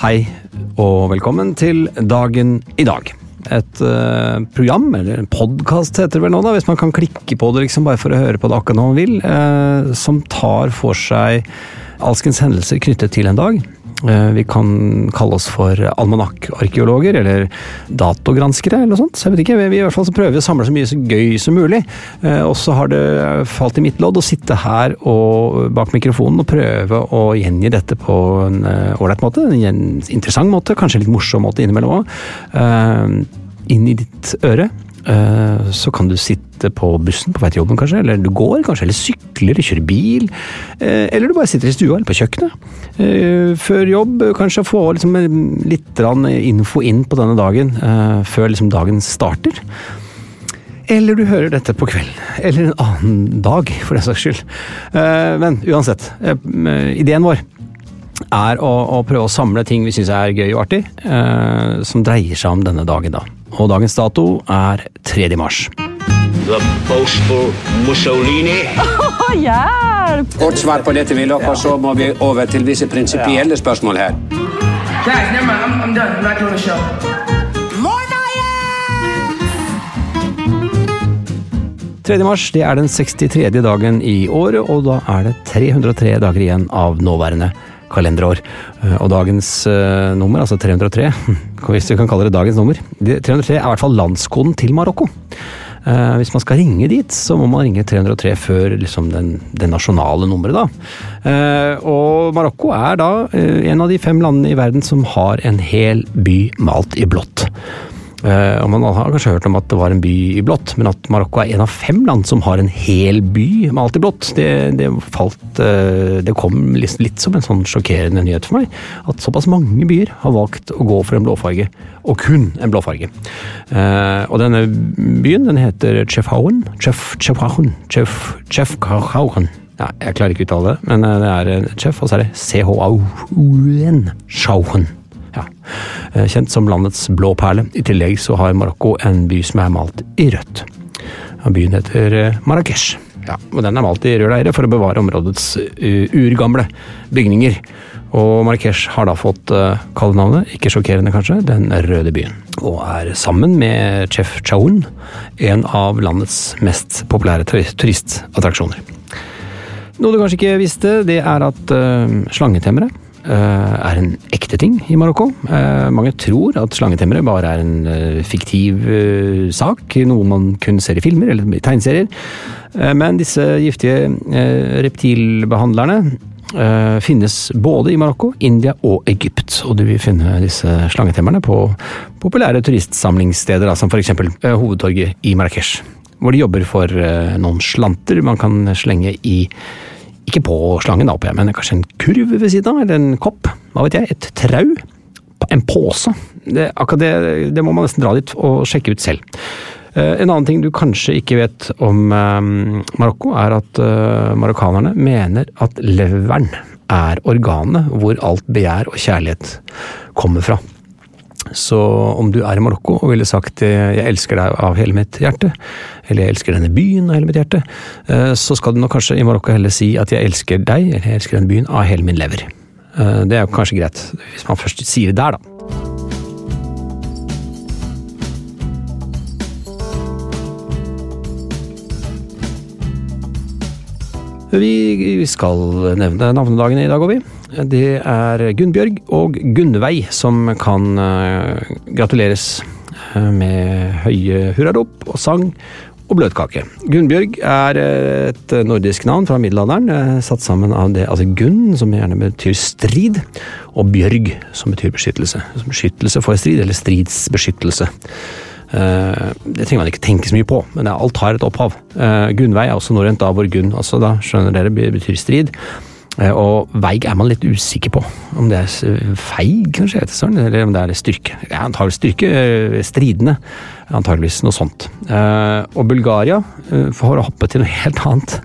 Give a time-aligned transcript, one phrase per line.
[0.00, 0.22] Hei,
[0.80, 3.10] og velkommen til Dagen i dag.
[3.52, 7.36] Et uh, program, eller en podkast heter det vel nå, da, hvis man kan klikke
[7.36, 10.22] på det liksom bare for å høre på det akkurat når man vil, uh, som
[10.32, 11.44] tar for seg
[12.00, 13.60] alskens hendelser knyttet til en dag.
[14.08, 17.46] Eh, vi kan kalle oss for almanakkarkeologer, eller
[17.88, 19.18] datogranskere, eller noe sånt.
[19.18, 20.88] Så jeg vet ikke, vi, i hvert fall så prøver vi å samle så mye
[20.88, 21.82] så gøy som mulig.
[22.24, 23.02] Eh, og så har det
[23.50, 27.98] falt i mitt lodd å sitte her og, bak mikrofonen og prøve å gjengi dette
[28.00, 29.44] på en eh, ålreit måte.
[29.50, 32.16] En interessant måte, kanskje litt morsom måte innimellom òg.
[33.70, 34.68] inn i ditt øre.
[35.06, 38.60] Eh, Så kan du sitte på bussen på vei til jobben, kanskje, eller du går,
[38.66, 40.28] kanskje, eller sykler, eller kjører bil.
[40.80, 42.52] eh, Eller du bare sitter i stua eller på kjøkkenet.
[42.98, 45.16] eh, Før jobb, kanskje få liksom
[45.64, 47.70] litt info inn på denne dagen,
[48.24, 49.52] før liksom dagen starter.
[50.88, 52.12] Eller du hører dette på kvelden.
[52.42, 54.42] Eller en annen dag, for den saks skyld.
[54.92, 56.10] Men uansett,
[56.98, 57.38] ideen vår
[58.32, 60.84] er å, å prøve å samle ting vi syns er gøy og artig,
[61.86, 63.22] som dreier seg om denne dagen, da.
[63.52, 65.36] Og dagens dato er 3.
[65.36, 65.68] mars.
[66.46, 67.52] The boastful
[67.86, 68.60] Mussolini.
[70.40, 74.10] Kort svar på dette, Willoch, og så må vi over til visse prinsipielle spørsmål her.
[75.04, 75.60] Guys, never mind.
[75.64, 76.16] I'm, I'm done.
[76.16, 77.20] I'm not doing the show.
[82.10, 82.24] 3.
[82.26, 83.50] mars det er den 63.
[83.62, 87.52] dagen i året, og da er det 303 dager igjen av nåværende
[87.92, 88.40] kalenderår.
[88.84, 91.10] Eh, Og dagens eh, nummer, altså 303,
[91.70, 95.08] hvis vi kan kalle det dagens nummer, 303 er i hvert fall landskoden til Marokko.
[95.80, 99.70] Eh, hvis man skal ringe dit, så må man ringe 303 før liksom den, det
[99.72, 101.36] nasjonale nummeret, da.
[101.88, 106.04] Og Marokko er da en av de fem landene i verden som har en hel
[106.16, 107.46] by malt i blått.
[108.20, 110.90] Eh, og Man har kanskje hørt om at det var en by i blått, men
[110.90, 114.02] at Marokko er en av fem land som har en hel by med alt i
[114.02, 114.48] blått, det,
[114.80, 118.76] det falt eh, Det kom litt, litt som en sånn sjokkerende nyhet for meg.
[119.10, 121.70] At såpass mange byer har valgt å gå for en blåfarge,
[122.04, 123.08] og kun en blåfarge.
[123.08, 124.66] Eh, og denne
[125.24, 126.62] byen den heter Chefhauen.
[126.82, 127.72] Chef, Chefhauen.
[127.92, 129.48] Chef, Chefhauen.
[129.80, 132.32] Ja, jeg klarer ikke å uttale det, men det er Chef, og så er det
[132.36, 134.10] C-H-A-U-N.
[134.28, 134.90] Schauen.
[135.34, 135.44] Ja.
[136.12, 137.66] Eh, Kjent som landets blå perle.
[137.74, 140.64] I tillegg så har Marokko en by som er malt i rødt.
[141.50, 142.92] Byen heter eh, Marrakech.
[143.28, 146.66] Ja, og Den er malt i rød leire for å bevare områdets eh, urgamle
[147.14, 147.60] bygninger.
[148.16, 149.52] Og Marrakech har da fått
[149.94, 152.32] kallenavnet, ikke sjokkerende kanskje, Den røde byen.
[152.58, 154.80] Og er sammen med Chef Chaoun
[155.38, 158.82] en av landets mest populære turistattraksjoner.
[160.00, 161.72] Noe du kanskje ikke visste, det er at
[162.34, 162.90] slangetemmere
[163.24, 165.28] er en ekte ting i Marokko.
[165.48, 170.80] Eh, mange tror at slangetemmere bare er en eh, fiktiv eh, sak, noe man kun
[170.82, 172.08] ser i filmer eller i tegneserier.
[172.78, 175.98] Eh, men disse giftige eh, reptilbehandlerne
[176.54, 179.60] eh, finnes både i Marokko, India og Egypt.
[179.66, 181.62] Og du vil finne disse slangetemmerne på
[182.22, 184.12] populære turistsamlingssteder, som f.eks.
[184.44, 185.80] Uh, hovedtorget i Marrakech.
[186.20, 189.38] Hvor de jobber for eh, noen slanter man kan slenge i
[190.30, 193.50] ikke på slangen, da, men kanskje en kurv ved siden av, eller en kopp.
[193.74, 194.72] Hva vet jeg, et trau.
[195.50, 196.12] En pose.
[196.44, 197.12] Det, akkurat det,
[197.56, 199.38] det må man nesten dra dit og sjekke ut selv.
[199.94, 202.50] Eh, En annen ting du kanskje ikke vet om eh,
[203.00, 206.50] Marokko, er at eh, marokkanerne mener at leveren
[206.90, 209.56] er organet hvor alt begjær og kjærlighet
[210.18, 210.58] kommer fra.
[211.56, 211.78] Så
[212.20, 215.18] om du er i Marokko og ville sagt eh, 'jeg elsker deg av hele mitt
[215.18, 215.52] hjerte',
[216.08, 217.62] eller 'jeg elsker denne byen av hele mitt hjerte',
[218.08, 221.06] eh, så skal du nok kanskje i Marokko heller si at 'jeg elsker deg', eller
[221.06, 222.44] 'jeg elsker denne byen av hele min lever'.
[222.98, 223.98] Eh, Det er jo kanskje greit,
[224.34, 225.38] hvis man først sier det der, da.
[234.50, 237.39] Vi skal nevne navnedagene i dag, og vi.
[237.68, 242.44] Det er Gunnbjørg og Gunnveig som kan eh, gratuleres
[243.16, 245.48] eh, med høye hurrarop og sang
[246.10, 246.64] og bløtkake.
[246.90, 251.92] Gunnbjørg er eh, et nordisk navn fra middelalderen, satt sammen av det altså Gunn, som
[251.94, 253.20] gjerne betyr strid,
[253.74, 255.42] og Bjørg, som betyr beskyttelse.
[255.66, 257.90] Beskyttelse for strid, eller stridsbeskyttelse.
[258.70, 261.74] Det trenger man ikke tenke så mye på, men alt har et opphav.
[262.38, 265.50] Gunnvei er også norrønt, da hvor Gunn altså da, skjønner dere, be- betyr strid.
[266.20, 268.02] Eh, Og veig er man litt usikker på.
[268.36, 271.38] Om det er feig, kanskje, eller om det er styrke.
[271.50, 272.28] Ja, antagelig styrke.
[272.28, 273.38] eh, Stridende.
[273.90, 274.88] Antageligvis noe sånt.
[275.08, 276.42] Eh, Og Bulgaria,
[276.92, 278.40] for å hoppe til noe helt annet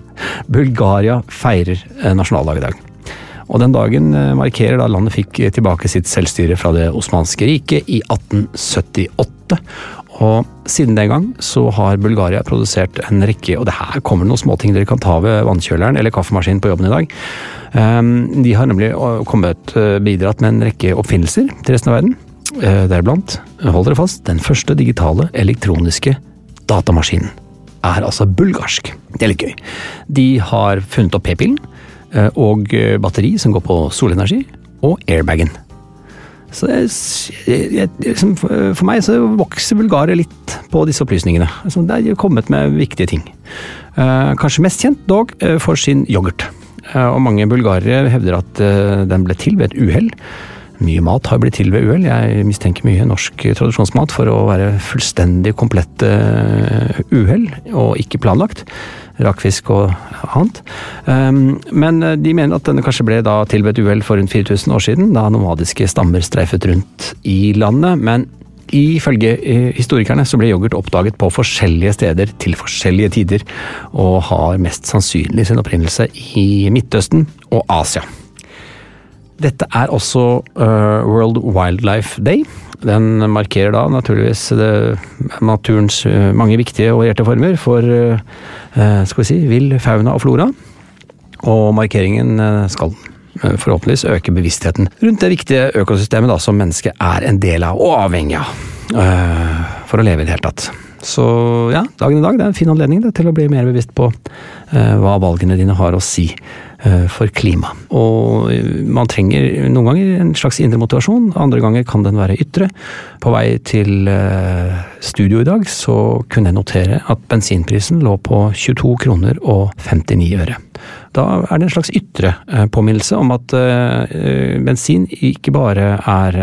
[0.48, 1.76] Bulgaria feirer
[2.14, 2.74] nasjonaldag i dag.
[3.48, 8.00] Og den dagen markerer da landet fikk tilbake sitt selvstyre fra det osmanske riket i
[8.10, 9.60] 1878.
[10.24, 14.40] Og siden den gang så har Bulgaria produsert en rekke, og det her kommer noen
[14.40, 17.16] småting dere kan ta ved vannkjøleren eller kaffemaskinen på jobben i dag.
[17.76, 18.92] Ehm, De har nemlig
[19.26, 22.16] kommet, eh, bidratt med en rekke oppfinnelser til resten av verden.
[22.62, 26.16] Eh, Deriblant, hold dere fast, den første digitale elektroniske
[26.66, 27.30] datamaskinen
[27.84, 28.92] er altså bulgarsk.
[29.18, 29.54] Det er litt gøy.
[30.10, 31.58] De har funnet opp p-pillen
[32.14, 32.68] eh, og
[33.00, 34.46] batteri som går på solenergi,
[34.82, 35.50] og airbagen.
[36.56, 36.88] Så jeg,
[37.76, 41.48] jeg, liksom, for meg så vokser Bulgaria litt på disse opplysningene.
[41.66, 43.26] Altså, det er kommet med viktige ting.
[43.96, 46.48] Eh, kanskje mest kjent dog eh, for sin yoghurt.
[46.94, 50.12] Eh, og mange bulgarere hevder at eh, den ble til ved et uhell.
[50.84, 52.04] Mye mat har blitt til ved uhell.
[52.08, 58.66] Jeg mistenker mye norsk tradisjonsmat for å være fullstendig komplett eh, uhell, og ikke planlagt.
[59.22, 59.92] Rakfisk og
[60.26, 60.60] annet.
[61.06, 64.74] Um, men eh, de mener at denne kanskje ble da til uhell for rundt 4000
[64.76, 67.96] år siden, da nomadiske stammer streifet rundt i landet.
[67.98, 68.28] Men
[68.74, 73.46] ifølge eh, historikerne så ble yoghurt oppdaget på forskjellige steder til forskjellige tider,
[73.94, 78.04] og har mest sannsynlig sin opprinnelse i Midtøsten og Asia.
[79.42, 80.22] Dette er også
[80.56, 82.44] uh, World Wildlife Day.
[82.84, 84.70] Den markerer da naturligvis det,
[85.44, 88.16] naturens uh, mange viktige og varierte former for uh,
[88.76, 90.48] skal vi si, vill fauna og flora.
[91.46, 92.40] Og markeringen
[92.72, 92.94] skal
[93.36, 97.92] forhåpentligvis øke bevisstheten rundt det viktige økosystemet da, som mennesket er en del av og
[98.06, 98.56] avhengig av
[99.86, 100.70] for å leve i det hele tatt.
[101.06, 101.24] Så
[101.70, 103.92] ja, dagen i dag det er en fin anledning det, til å bli mer bevisst
[103.94, 107.70] på eh, hva valgene dine har å si eh, for klima.
[107.94, 108.50] Og
[108.90, 112.68] man trenger noen ganger en slags indre motivasjon, andre ganger kan den være ytre.
[113.22, 115.96] På vei til eh, studio i dag så
[116.32, 120.58] kunne jeg notere at bensinprisen lå på 22 kroner og 59 øre.
[121.14, 123.54] Da er det en slags ytre uh, påminnelse om at
[124.66, 126.36] bensin ikke bare er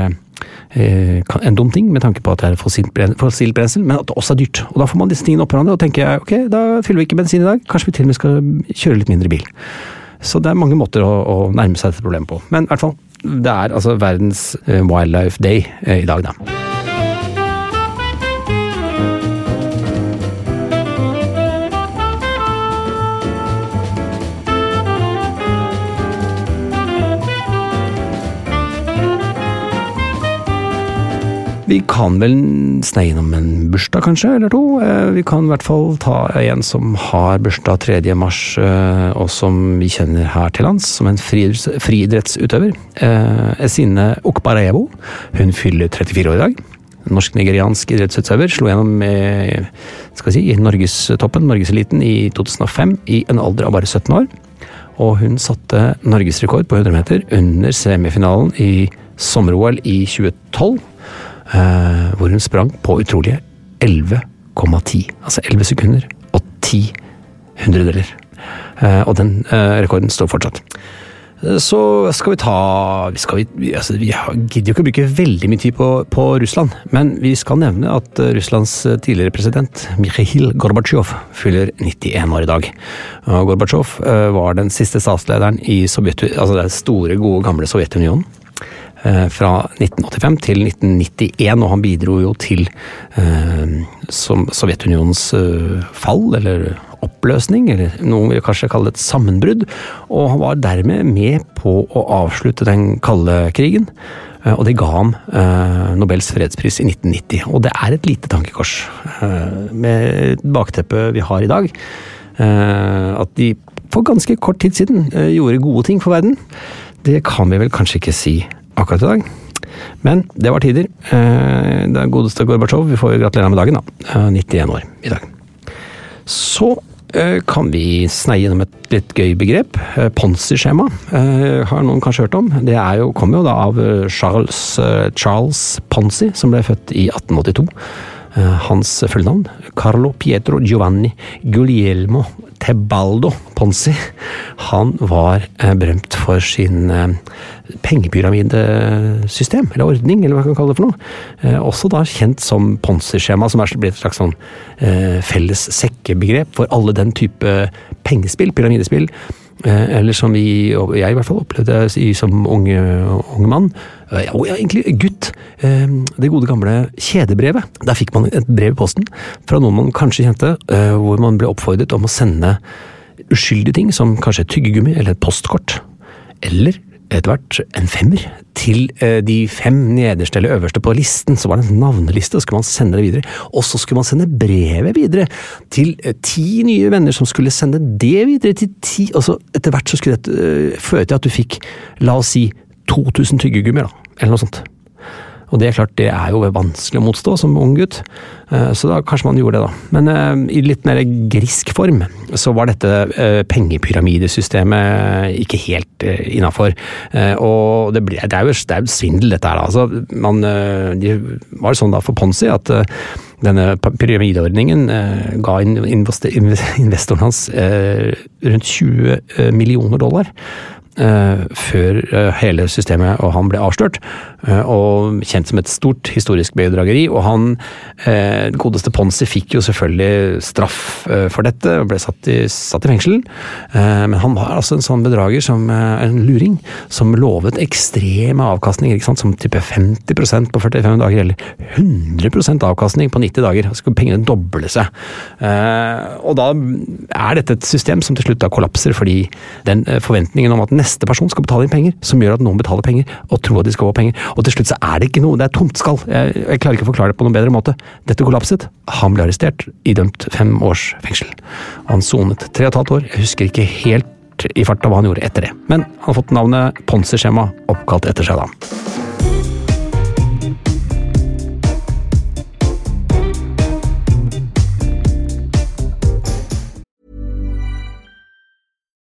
[0.75, 4.34] en dum ting med tanke på at det er fossilt brensel, men at det også
[4.34, 4.63] er dyrt.
[4.72, 7.07] Og Da får man disse tingene opp hverandre, og tenker jeg ok, da fyller vi
[7.10, 8.42] ikke bensin i dag, kanskje vi til og med skal
[8.74, 9.48] kjøre litt mindre bil.
[10.24, 12.42] Så det er mange måter å, å nærme seg dette problemet på.
[12.50, 16.72] Men i hvert fall, det er altså verdens Wildlife Day i dag, da.
[31.73, 32.35] Vi kan vel
[32.85, 34.59] sneie innom en bursdag, kanskje, eller to.
[35.15, 38.13] Vi kan i hvert fall ta en som har bursdag 3.
[38.13, 38.42] mars,
[39.18, 42.75] og som vi kjenner her til lands, som en friidrettsutøver.
[43.57, 44.83] Esine Okbarevo.
[45.39, 46.61] Hun fyller 34 år i dag.
[47.09, 48.94] Norsk-nigeriansk idrettsutøver slo gjennom
[50.13, 54.30] skal si, i norgestoppen, norgeseliten, i 2005 i en alder av bare 17 år.
[55.01, 58.73] Og hun satte norgesrekord på 100 meter under semifinalen i
[59.18, 60.77] sommer-OL i 2012.
[61.52, 63.40] Uh, hvor hun sprang på utrolige
[63.83, 65.09] 11,10.
[65.23, 66.94] Altså 11 sekunder og 10
[67.66, 68.07] hundredeler.
[68.80, 70.64] Uh, og den uh, rekorden står fortsatt.
[71.59, 71.78] Så
[72.16, 72.57] skal vi ta
[73.19, 74.14] skal vi, altså, vi
[74.47, 77.92] gidder jo ikke å bruke veldig mye tid på, på, Russland, men vi skal nevne
[77.92, 82.69] at Russlands tidligere president Mikhail Gorbatsjov fyller 91 år i dag.
[83.28, 83.97] Og Gorbatsjov
[84.38, 88.23] var den siste statslederen i Sovjet, altså det store, gode, gamle Sovjetunionen
[89.04, 92.64] fra 1985 til 1991, og han bidro jo til
[93.19, 93.74] eh,
[94.10, 96.69] Sovjetunionens eh, fall, eller
[97.04, 99.66] oppløsning, eller noen vil kanskje kalle det et sammenbrudd,
[100.07, 103.90] og han var dermed med på å avslutte den kalde krigen.
[104.44, 107.48] Eh, og det ga ham eh, Nobels fredspris i 1990.
[107.52, 108.78] Og det er et lite tankekors
[109.19, 111.69] eh, med bakteppet vi har i dag.
[112.40, 113.54] Eh, at de
[113.94, 116.38] for ganske kort tid siden eh, gjorde gode ting for verden.
[117.04, 118.38] Det kan vi vel kanskje ikke si
[118.75, 119.27] akkurat i dag.
[120.06, 120.87] Men det var tider.
[121.11, 123.81] Eh, Det godeste Gorbatsjov, vi får gratulere med dagen, da.
[124.15, 125.21] Eh, 91 år i dag.
[126.25, 126.69] Så
[127.13, 129.77] eh, kan vi sneie gjennom et litt gøy begrep.
[129.97, 132.49] Eh, Ponzi-skjema eh, har noen kanskje hørt om.
[132.65, 135.63] Det er jo, kom jo da av eh, Charles, eh, Charles
[135.94, 137.68] Ponzi, som ble født i 1882.
[138.37, 139.44] Eh, Hans fulle navn
[139.77, 141.11] Carlo Pietro Giovanni
[141.44, 142.23] Guglielmo
[142.63, 143.91] Tebaldo Ponzi.
[144.69, 147.15] Han var eh, berømt for sin eh,
[147.83, 151.11] pengepyramidesystem, eller ordning, eller hva man kan kalle det for noe.
[151.43, 154.35] Eh, også da kjent som Ponzi-skjema, som er blitt et slags sånn
[155.23, 157.51] felles sekkebegrep for alle den type
[158.07, 159.07] pengespill, pyramidespill.
[159.63, 162.79] Eh, eller som vi, og jeg i hvert fall, opplevde som unge,
[163.37, 163.69] unge mann.
[164.11, 165.31] Eh, og ja, egentlig gutt.
[165.63, 165.87] Eh,
[166.19, 167.79] det gode gamle kjedebrevet.
[167.87, 169.07] Der fikk man et brev i posten
[169.47, 170.55] fra noen man kanskje kjente,
[170.99, 172.57] hvor man ble oppfordret om å sende
[173.31, 175.79] uskyldige ting, som kanskje et tyggegummi eller et postkort.
[176.43, 176.81] Eller
[177.19, 178.23] etter hvert en femmer
[178.57, 181.37] til eh, de fem nederste eller øverste på listen.
[181.37, 183.35] Så var det en navneliste, så skulle man sende det videre.
[183.53, 185.27] Og så skulle man sende brevet videre
[185.73, 189.73] til eh, ti nye venner som skulle sende det videre til ti Og så etter
[189.73, 191.59] hvert så skulle dette eh, føre til at du fikk,
[192.01, 192.47] la oss si,
[192.91, 194.15] 2000 tyggegummier, da.
[194.19, 194.63] Eller noe sånt.
[195.54, 198.02] Og det er klart, det er jo vanskelig å motstå som ung gutt,
[198.54, 199.90] Eh, så da kanskje man gjorde det, da.
[199.95, 202.04] Men eh, i litt mer grisk form
[202.38, 206.74] så var dette eh, pengepyramidesystemet ikke helt innafor.
[207.40, 209.62] Og det, ble, det, er jo, det er svindel, dette her.
[209.62, 210.42] Altså, man,
[211.00, 211.14] de
[211.64, 212.69] var sånn da for Ponzi at
[213.44, 214.86] denne pyramideordningen
[215.45, 220.31] ga investoren hans rundt 20 millioner dollar.
[220.94, 222.04] Uh, før
[222.38, 223.95] hele systemet og han ble avslørt,
[224.44, 227.06] og kjent som et stort historisk bedrageri.
[227.12, 227.45] Og han,
[228.59, 230.80] godeste Ponsi, fikk jo selvfølgelig straff
[231.33, 233.21] for dette og ble satt i, satt i fengsel.
[233.73, 236.57] men han var altså en sånn bedrager, som en luring,
[236.94, 239.23] som lovet ekstreme avkastninger, ikke sant?
[239.23, 241.35] som type 50% på 45 dager, eller
[241.78, 243.69] 100% avkastning på 90 dager.
[243.71, 244.92] Så skulle pengene doble seg.
[246.23, 249.28] og da er dette et system som til slutt da kollapser, fordi
[249.68, 252.85] den forventningen om at neste person skal betale inn penger, som gjør at noen betaler
[252.85, 254.18] penger, og tror at de skal få penger.
[254.33, 255.99] Og til slutt så er det ikke noe, det er tomt skall.
[256.09, 257.75] Jeg, jeg klarer ikke å forklare det på noen bedre måte.
[258.09, 258.68] Dette kollapset.
[259.02, 261.30] Han ble arrestert, idømt fem års fengsel.
[261.92, 263.07] Han sonet tre og et halvt år.
[263.11, 264.09] Jeg husker ikke helt
[264.57, 265.54] i farta hva han gjorde etter det.
[265.69, 268.49] Men han har fått navnet Ponzi-skjema oppkalt etter seg da.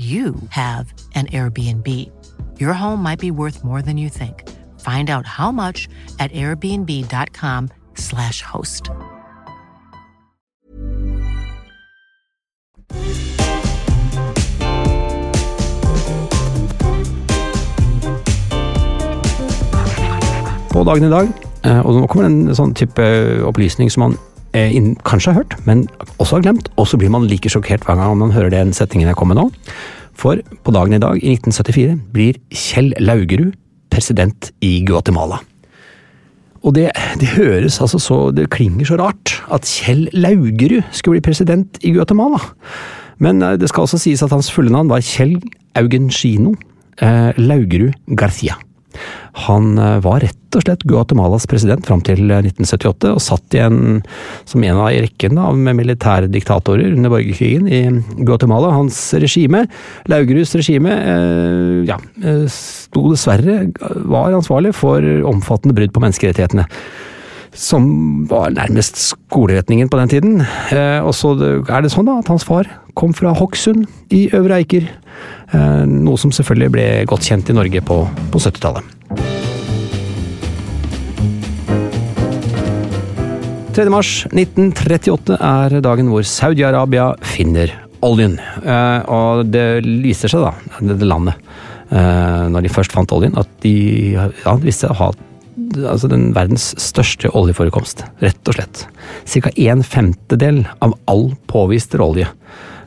[0.00, 1.86] you have an Airbnb.
[2.58, 4.48] Your home might be worth more than you think.
[4.80, 8.90] Find out how much at airbnb.com/slash host.
[20.70, 21.28] På dagen i dag,
[21.64, 23.02] eh, og nå kommer en sånn type
[23.44, 24.18] opplysning som man
[24.52, 25.86] kanskje har hørt, men
[26.18, 29.08] også har glemt, og så blir man like sjokkert hver gang man hører den setningen
[29.08, 29.74] jeg kommer med nå.
[30.20, 33.54] For på dagen i dag, i 1974, blir Kjell Laugerud
[33.90, 35.40] president i Guatemala.
[36.60, 36.90] Og det,
[37.20, 41.94] det høres altså så Det klinger så rart at Kjell Laugerud skulle bli president i
[41.94, 42.40] Guatemala.
[43.20, 45.38] Men eh, det skal også sies at hans fulle navn var Kjell
[45.78, 46.54] Augenskino
[47.00, 48.58] eh, Laugerud Garcia.
[49.46, 54.00] Han eh, var rett og slett Guatemalas president fram til eh, 1978, og satt igjen
[54.48, 57.82] som en av i rekken da, med militærdiktatorer under borgerkrigen i
[58.26, 58.72] Guatemala.
[58.76, 59.66] Hans regime,
[60.10, 63.62] Laugeruds regime, eh, ja, eh, sto dessverre
[64.10, 66.66] var ansvarlig for omfattende brudd på menneskerettighetene
[67.56, 70.40] som var nærmest skoleretningen på den tiden.
[70.70, 74.60] Eh, og så er det sånn da, at hans far kom fra Hokksund i Øvre
[74.60, 78.96] Eiker, eh, noe som selvfølgelig ble godt kjent i Norge på, på 70-tallet.
[83.70, 83.86] 3.
[83.92, 87.70] mars 1938 er dagen hvor Saudi-Arabia finner
[88.04, 88.34] oljen.
[88.60, 90.52] Eh, og det viser seg da,
[90.82, 91.38] det landet,
[91.88, 93.74] eh, når de først fant oljen, at de
[94.16, 95.10] ja, visste å ha
[95.84, 98.84] altså den verdens største oljeforekomst, rett og slett.
[99.28, 102.28] Cirka en femtedel av all påvist råolje.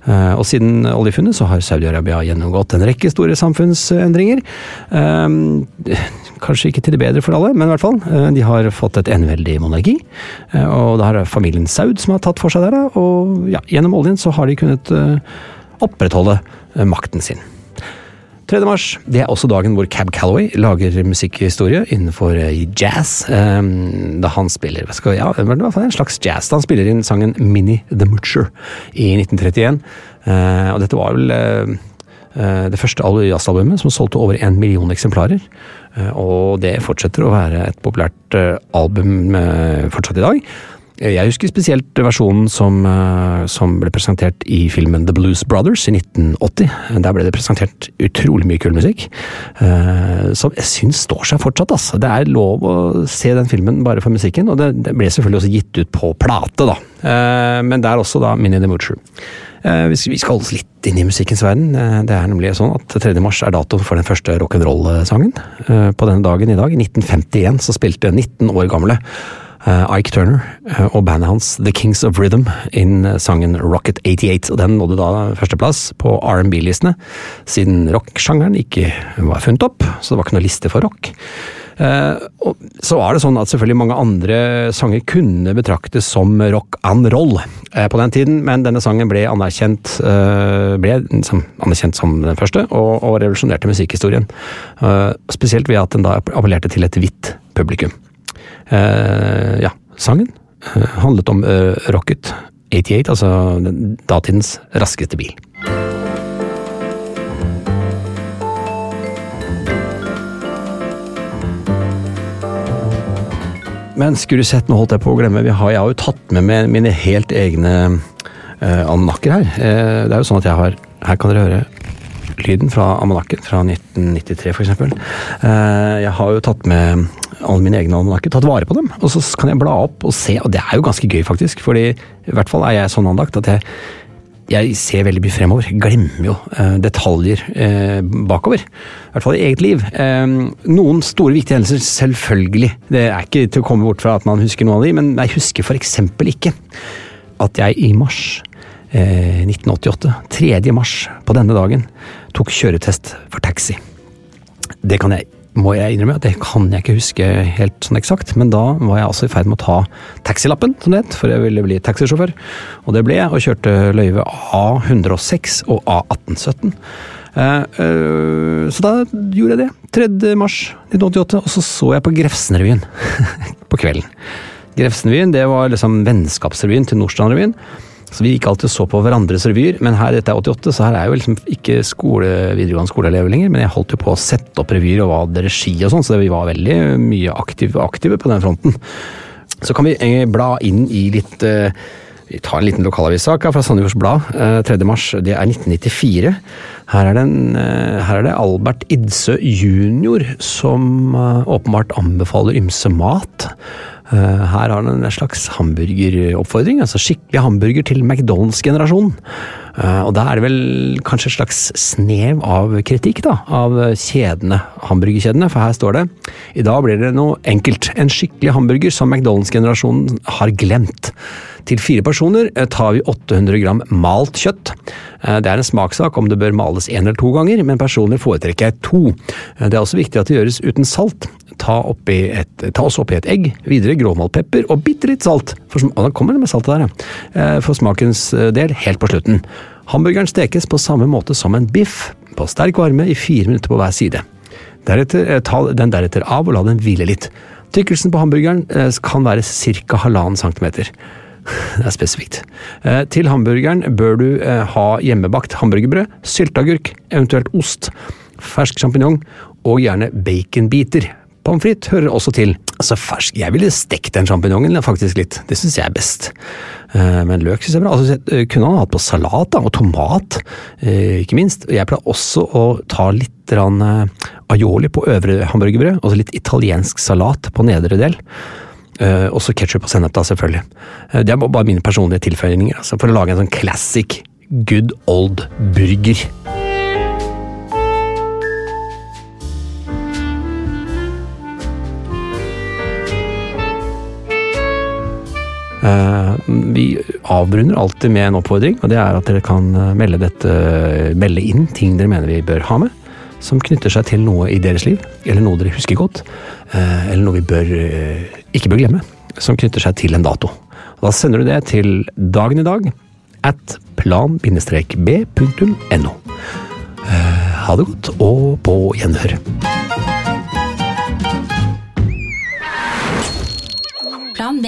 [0.03, 4.41] Eh, Og siden oljefunnet så har Saudi-Arabia gjennomgått en rekke store samfunnsendringer.
[4.91, 5.99] Eh,
[6.43, 8.01] Kanskje ikke til det bedre for alle, men i hvert fall.
[8.11, 9.95] eh, De har fått et eneveldig monarki,
[10.53, 12.91] og det har familien Saud som har tatt for seg der.
[12.99, 14.91] Og ja, gjennom oljen så har de kunnet
[15.79, 16.39] opprettholde
[16.83, 17.39] makten sin.
[18.53, 18.65] 3.
[18.69, 23.23] mars det er også dagen hvor Cab Calloway lager musikkhistorie innenfor eh, jazz.
[23.29, 23.61] eh,
[24.21, 26.49] Da han spiller skal, ja, det var en slags jazz.
[26.51, 28.51] Da han spiller inn sangen Mini the Mutcher
[28.93, 29.81] i 1931.
[30.29, 31.73] Eh, Og dette var vel eh,
[32.73, 35.41] det første al- jazzalbumet som solgte over en million eksemplarer.
[36.17, 38.33] Og det fortsetter å være et populært
[38.73, 39.35] album
[39.93, 40.39] fortsatt i dag.
[41.03, 45.91] Jeg husker spesielt versjonen som, eh, som ble presentert i filmen The Blues Brothers i
[45.97, 46.69] 1980.
[47.03, 49.09] Der ble det presentert utrolig mye kul musikk,
[49.59, 51.75] eh, som jeg syns står seg fortsatt.
[51.75, 51.99] Altså.
[51.99, 55.41] Det er lov å se den filmen bare for musikken, og det, det ble selvfølgelig
[55.41, 56.77] også gitt ut på plate, da.
[57.03, 58.95] Eh, Men det er også da Minnie the Moocher.
[59.63, 61.71] Vi skal holde oss litt inn i musikkens verden.
[62.03, 63.15] Det er nemlig sånn at 3.
[63.23, 65.31] mars er datoen for den første rock'n'roll-sangen.
[65.95, 68.99] På denne dagen i dag, i 1951, så spilte 19 år gamle
[69.65, 72.45] Ike Turner eh, og bandet hans The Kings of Rhythm
[72.75, 76.95] inn eh, sangen Rocket 88, og den nådde da førsteplass på R&B-listene,
[77.49, 78.89] siden rocksjangeren ikke
[79.23, 81.13] var funnet opp, så det var ikke noe liste for rock.
[81.77, 82.25] Eh,
[82.85, 84.37] så var det sånn at selvfølgelig mange andre
[84.75, 89.25] sanger kunne betraktes som rock and roll eh, på den tiden, men denne sangen ble
[89.29, 94.27] anerkjent, eh, ble som, anerkjent som den første, og, og revolusjonerte musikkhistorien.
[94.83, 97.95] Eh, spesielt ved at den da appellerte til et hvitt publikum.
[98.69, 100.29] Eh, ja, sangen
[100.75, 102.33] eh, handlet om eh, Rocket
[102.73, 103.29] 88, altså
[104.09, 105.35] datidens raskeste bil.
[113.99, 116.47] Men skulle du sett, nå holdt jeg på å glemme, jeg har jo tatt med
[116.47, 119.45] meg mine helt egne eh, almanakker her.
[119.61, 121.83] Eh, det er jo sånn at jeg har, her kan dere høre
[122.43, 124.95] lyden fra almanakken fra 1993 for eksempel.
[125.45, 127.05] Eh, jeg har jo tatt med
[127.43, 130.15] alle mine egne almanakker, tatt vare på dem, og så kan jeg bla opp og
[130.15, 133.09] se, og det er jo ganske gøy faktisk, fordi i hvert fall er jeg sånn
[133.11, 133.67] anlagt at jeg
[134.51, 135.67] jeg ser veldig mye fremover.
[135.81, 138.63] Glemmer jo eh, detaljer eh, bakover.
[138.63, 139.85] I hvert fall i eget liv.
[139.95, 140.25] Eh,
[140.67, 142.71] noen store, viktige hendelser, selvfølgelig.
[142.91, 145.13] Det er ikke til å komme bort fra at man husker noen av de, men
[145.15, 146.53] jeg husker eksempel ikke
[147.43, 148.41] at jeg i mars
[148.91, 150.59] eh, 1988, 3.
[150.75, 151.87] mars på denne dagen,
[152.35, 153.79] tok kjøretest for taxi.
[154.83, 158.33] Det kan jeg må jeg innrømme at det kan jeg ikke huske helt sånn eksakt,
[158.39, 159.77] men da var jeg altså i ferd med å ta
[160.27, 162.33] taxilappen, som det het, for jeg ville bli taxisjåfør.
[162.87, 166.73] Og det ble jeg, og kjørte løyve A106 og A1817.
[167.33, 168.95] Eh, eh, så da
[169.33, 169.69] gjorde jeg det.
[169.93, 170.33] 3.
[170.39, 170.57] mars
[170.93, 172.83] 1988, og så så jeg på Grefsenrevyen
[173.71, 174.05] på kvelden.
[174.77, 177.53] Grefsenrevyen det var liksom vennskapsrevyen til Nordstrandrevyen.
[178.13, 180.97] Så vi gikk alltid så på hverandres revyer, men her, dette er 88, så her
[180.99, 184.61] er jo liksom ikke skole, videregående skoleelever lenger, men jeg holdt jo på å sette
[184.61, 188.29] opp revyer og var regi og sånn, så vi var veldig mye aktive, aktive på
[188.29, 188.77] den fronten.
[189.63, 191.71] Så kan vi eh, bla inn i litt eh,
[192.27, 194.77] Vi tar en liten lokalavissak fra Sandefjords Blad, eh, 3.
[194.87, 195.09] mars.
[195.25, 196.33] Det er 1994.
[196.93, 200.25] Her er, en, eh, her er det Albert Idsøe jr.
[200.43, 203.49] som eh, åpenbart anbefaler ymse mat.
[204.13, 209.15] Eh, Her har han en slags hamburgeroppfordring, altså skikkelig hamburger til McDonald's-generasjonen.
[209.77, 210.57] Eh, Og da er det vel
[211.05, 214.59] kanskje et slags snev av kritikk da, av kjedene,
[214.89, 216.03] hamburgerkjedene, for her står det
[216.59, 217.89] i dag blir det noe enkelt.
[217.97, 221.11] En skikkelig hamburger som McDonald's-generasjonen har glemt.
[221.65, 224.73] Til fire personer eh, tar vi 800 gram malt kjøtt.
[225.23, 228.19] Eh, Det er en smakssak om det bør males én eller to ganger, men personlig
[228.21, 229.13] foretrekker jeg to.
[229.57, 231.29] Det er også viktig at det gjøres uten salt.
[231.61, 235.53] Ta, oppi et, ta også oppi et egg, videre grovmalt pepper og bitte litt salt.
[235.69, 237.59] For, og da kommer det med saltet der, ja.
[237.63, 239.39] For smakens del helt på slutten.
[239.91, 243.77] Hamburgeren stekes på samme måte som en biff, på sterk varme i fire minutter på
[243.77, 244.23] hver side.
[244.87, 247.29] Deretter, eh, ta den deretter av og la den hvile litt.
[247.75, 249.99] Tykkelsen på hamburgeren eh, kan være ca.
[250.05, 250.89] halvannen centimeter.
[251.77, 252.41] Det er spesifikt.
[252.83, 257.91] Eh, Til hamburgeren bør du ha hjemmebakt hamburgerbrød, sylteagurk, eventuelt ost,
[258.39, 259.19] fersk sjampinjong
[259.67, 261.11] og gjerne baconbiter.
[261.43, 262.55] Pommes frites hører også til.
[262.81, 266.31] Altså fersk, Jeg ville stekt den sjampinjongen faktisk litt, det syns jeg er best.
[266.93, 267.91] Eh, Men løk syns jeg er bra.
[267.95, 270.41] Altså, jeg- kunne han hatt på salat, da, og tomat,
[270.81, 271.65] eh, ikke minst.
[271.69, 274.05] Jeg pleier også å ta litt eh,
[274.49, 278.15] aioli på øvre hamburgerbrød, og litt italiensk salat på nedre del.
[278.99, 280.61] Også ketsjup og sennep, da, selvfølgelig.
[281.13, 284.23] Eh, det er bare mine personlige tilføyninger, altså, for å lage en sånn classic
[284.65, 286.15] good old burger.
[296.73, 296.85] Vi
[297.23, 300.53] avrunder alltid med en oppfordring, og det er at dere kan eh, melde, dette,
[301.19, 302.91] melde inn ting dere mener vi bør ha med,
[303.43, 306.23] som knytter seg til noe i deres liv, eller noe dere husker godt,
[306.71, 308.23] eh, eller noe vi bør, eh,
[308.55, 309.03] ikke bør glemme,
[309.43, 310.51] som knytter seg til en dato.
[311.03, 312.87] Da sender du det til dagen i dag
[313.43, 314.53] at plan-b.no.
[317.03, 319.37] Eh, Ha det godt, og på gjenhør.
[324.35, 324.67] Plan B.